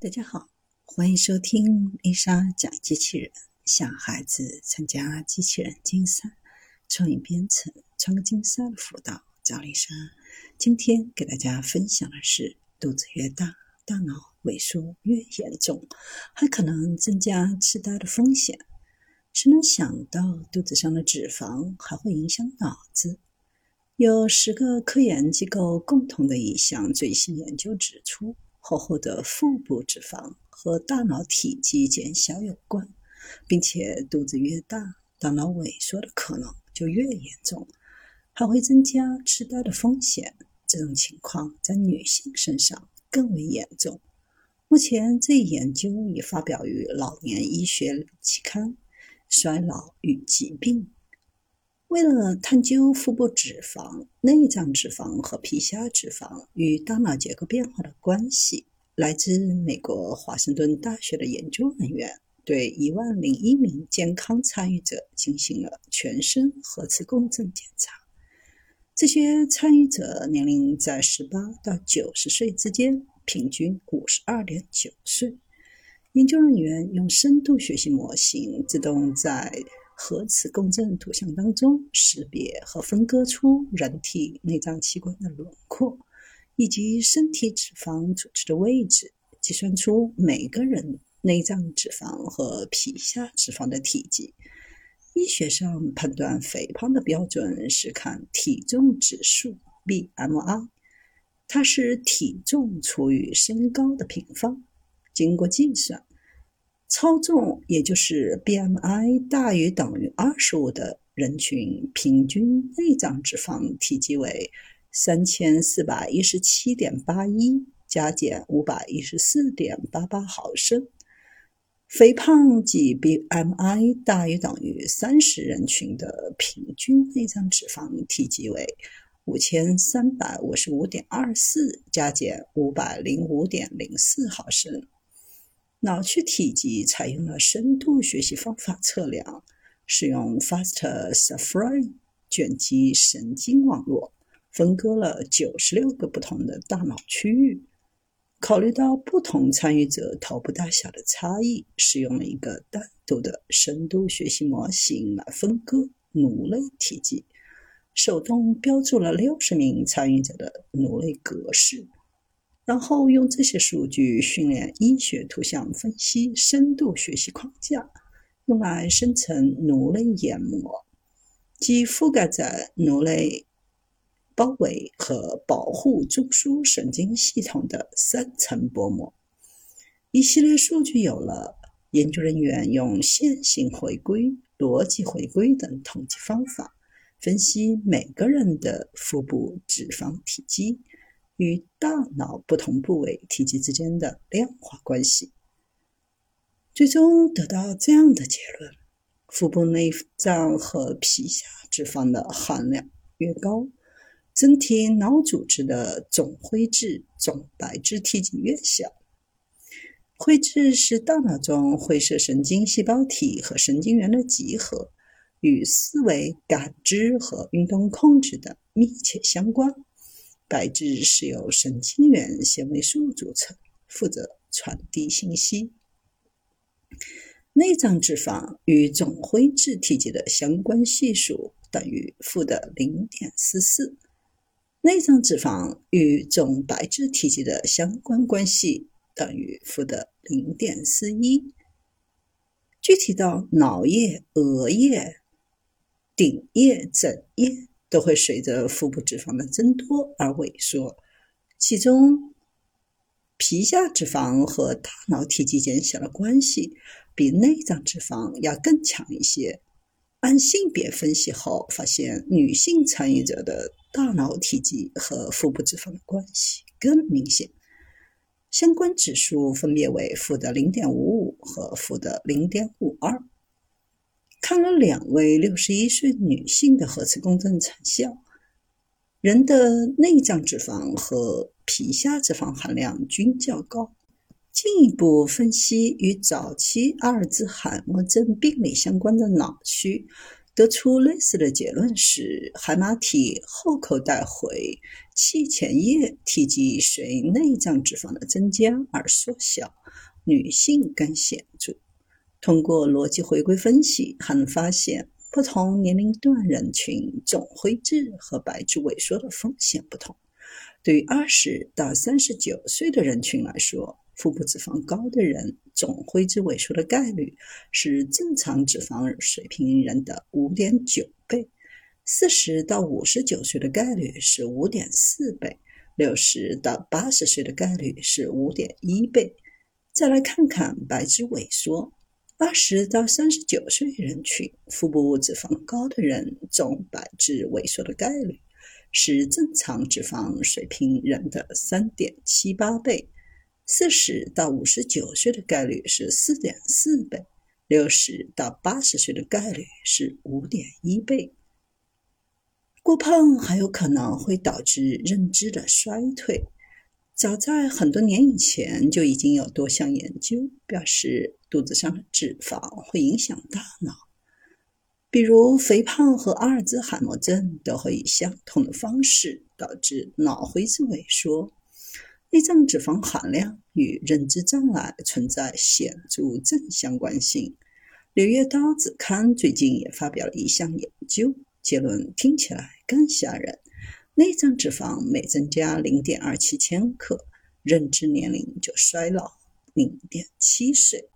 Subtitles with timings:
[0.00, 0.48] 大家好，
[0.84, 3.32] 欢迎收听丽莎讲机器人，
[3.64, 6.36] 小孩子参加机器人竞赛、
[6.88, 9.88] 创意编程、创客竞赛的辅导，找丽莎。
[10.56, 14.14] 今天给大家分享的是，肚子越大，大脑
[14.44, 15.84] 萎缩越严重，
[16.32, 18.56] 还可能增加痴呆的风险。
[19.32, 20.20] 谁能想到
[20.52, 23.18] 肚子上的脂肪还会影响脑子？
[23.96, 28.36] 有十个科研机构共同的一项最新研究指出。
[28.68, 32.86] 厚厚的腹部脂肪和大脑体积减小有关，
[33.46, 37.66] 并且肚子越大，大脑萎缩的可能就越严重，
[38.34, 40.36] 还会增加痴呆的风险。
[40.66, 44.02] 这种情况在女性身上更为严重。
[44.68, 48.76] 目前，这一研究已发表于《老年医学期刊：
[49.30, 50.82] 衰老与疾病》。
[51.88, 67.92] 为了探究腹部脂肪、内脏脂肪和皮下脂肪与大脑结构变化的关系，来自美国华盛顿大学的研究人员对一万零一名健康参与者进行了全身核磁共振检查。
[68.94, 75.38] 这些参与者年龄在十八到九十岁之间，平均五十二点九岁。
[76.12, 79.50] 研究人员用深度学习模型自动在
[80.00, 85.98] 核磁共振图像当中识别和分割出人体内脏器官的轮廓，
[86.54, 94.34] 以及身体脂肪组织的位置，计算出每个人内脏脂肪和皮下脂肪的体积。
[95.14, 100.68] 医学上判断肥胖的标准是看体重指数 （BMI），
[101.48, 104.62] 它是体重除以身高的平方。
[105.12, 106.07] 经过计算。
[106.88, 114.50] 超重，也就是 BMI 大于等于二十五的人群，平均内脏脂肪体积为
[114.90, 120.88] 三千四百一十七点八一加减五百一十四点八八毫升。
[121.88, 128.66] 肥胖及 BMI 大于等于三十人群的平均内脏脂肪体积为
[129.26, 134.88] 五千三百五十五点二四加减五百零五点零四毫升。
[135.80, 139.44] 脑区体积采用了深度学习方法测量，
[139.86, 141.92] 使用 FastSafari
[142.28, 144.12] 卷积神经网络，
[144.50, 147.62] 分割了九十六个不同的大脑区域。
[148.40, 157.24] 考虑到不同参与者头部大小的差异，使用了一个单独的深度学习模型来分割颅内体积，
[157.94, 161.86] 手动标注了六十名参与者的颅内格式。
[162.68, 167.88] 然后用这些数据训练医学图像分析深度学习框架，
[168.44, 170.84] 用来生成颅内眼膜，
[171.58, 173.46] 即覆盖在颅内
[174.34, 179.14] 包围和保护中枢神经系统的三层薄膜。
[180.10, 181.56] 一系列数据有了，
[181.92, 186.76] 研究人员用线性回归、逻辑回归等统计方法，
[187.18, 190.80] 分析每个人的腹部脂肪体积。
[191.38, 195.32] 与大脑不同部位体积之间的量化关系，
[196.74, 198.72] 最终得到这样的结论：
[199.28, 203.68] 腹部内脏和皮下脂肪的含量越高，
[204.34, 208.92] 整体脑组织的总灰质总白质体积越小。
[210.16, 214.90] 灰质是大脑中灰色神经细胞体和神经元的集合，
[215.38, 219.72] 与思维、感知和运动控制的密切相关。
[220.48, 225.74] 白质是由神经元纤维素组成，负责传递信息。
[227.52, 233.98] 内脏脂肪与总灰质体积的相关系数等于负的零点四四，
[234.80, 241.52] 内脏脂肪与总白质体积的相关关系等于负的零点四一。
[242.80, 245.20] 具体到脑叶、额叶、
[246.16, 247.68] 顶叶、枕叶。
[247.90, 250.96] 都会随着腹部脂肪的增多而萎缩，
[251.58, 252.34] 其中
[253.36, 256.72] 皮下脂肪和大脑体积减小的关系
[257.14, 259.62] 比内脏脂肪要更强一些。
[260.20, 267.48] 按性别分析后，发现女性参与者的大脑体积和腹部脂肪的关系更明显，
[268.50, 273.22] 相关指数分别为负的零点五五和负的零点五二。
[274.48, 278.16] 看了两位六十一岁女性的核磁共振成像，
[279.20, 283.94] 人的内脏脂肪和皮下脂肪含量均较高。
[284.50, 290.06] 进一步分析与早期阿尔兹海默症病理相关的脑区，
[290.54, 294.78] 得出类似的结论是，海马体后口带回
[295.14, 299.74] 气前叶体积随内脏脂肪的增加而缩小，
[300.24, 301.76] 女性更显著。
[302.48, 310.16] 通过逻辑回归分析，还能发现不同年龄段人群总灰质和白质萎缩的风险不同。
[310.82, 317.36] 对于二十到三十九岁的人群来说，腹部脂肪高的人总灰质萎缩的概率
[317.70, 321.50] 是正常脂肪水平人的五点九倍；
[322.06, 325.50] 四十到五十九岁的概率是五点四倍；
[325.96, 329.36] 六十到八十岁的概率是五点一倍。
[329.92, 331.92] 再来看看白质萎缩，
[332.40, 338.38] 二十到三十九岁人群腹部脂肪高的人总白质萎缩的概率
[338.92, 343.10] 是正常脂肪水平人的三点七八倍。
[343.66, 347.26] 四十到五十九岁的概率是四点四倍，
[347.66, 351.34] 六十到八十岁的概率是五点一倍。
[352.84, 356.44] 过胖还有可能会导致认知的衰退。
[357.16, 363.92] 早在很多年以前就已经有多项研究表示，肚子上的脂肪会影响大脑，
[365.10, 371.52] 比如肥胖和阿尔兹海默症都会以相同的方式导致脑灰质萎缩。
[372.30, 377.56] 内脏脂肪含量与认知障碍存在显著正相关性。
[378.12, 383.58] 柳叶刀子刊最近也发表了一项研究，结论听起来更吓人：
[384.14, 387.24] 内脏脂肪每增加零点二七千克，
[387.62, 389.38] 认知年龄就衰老
[389.72, 391.08] 零点七岁。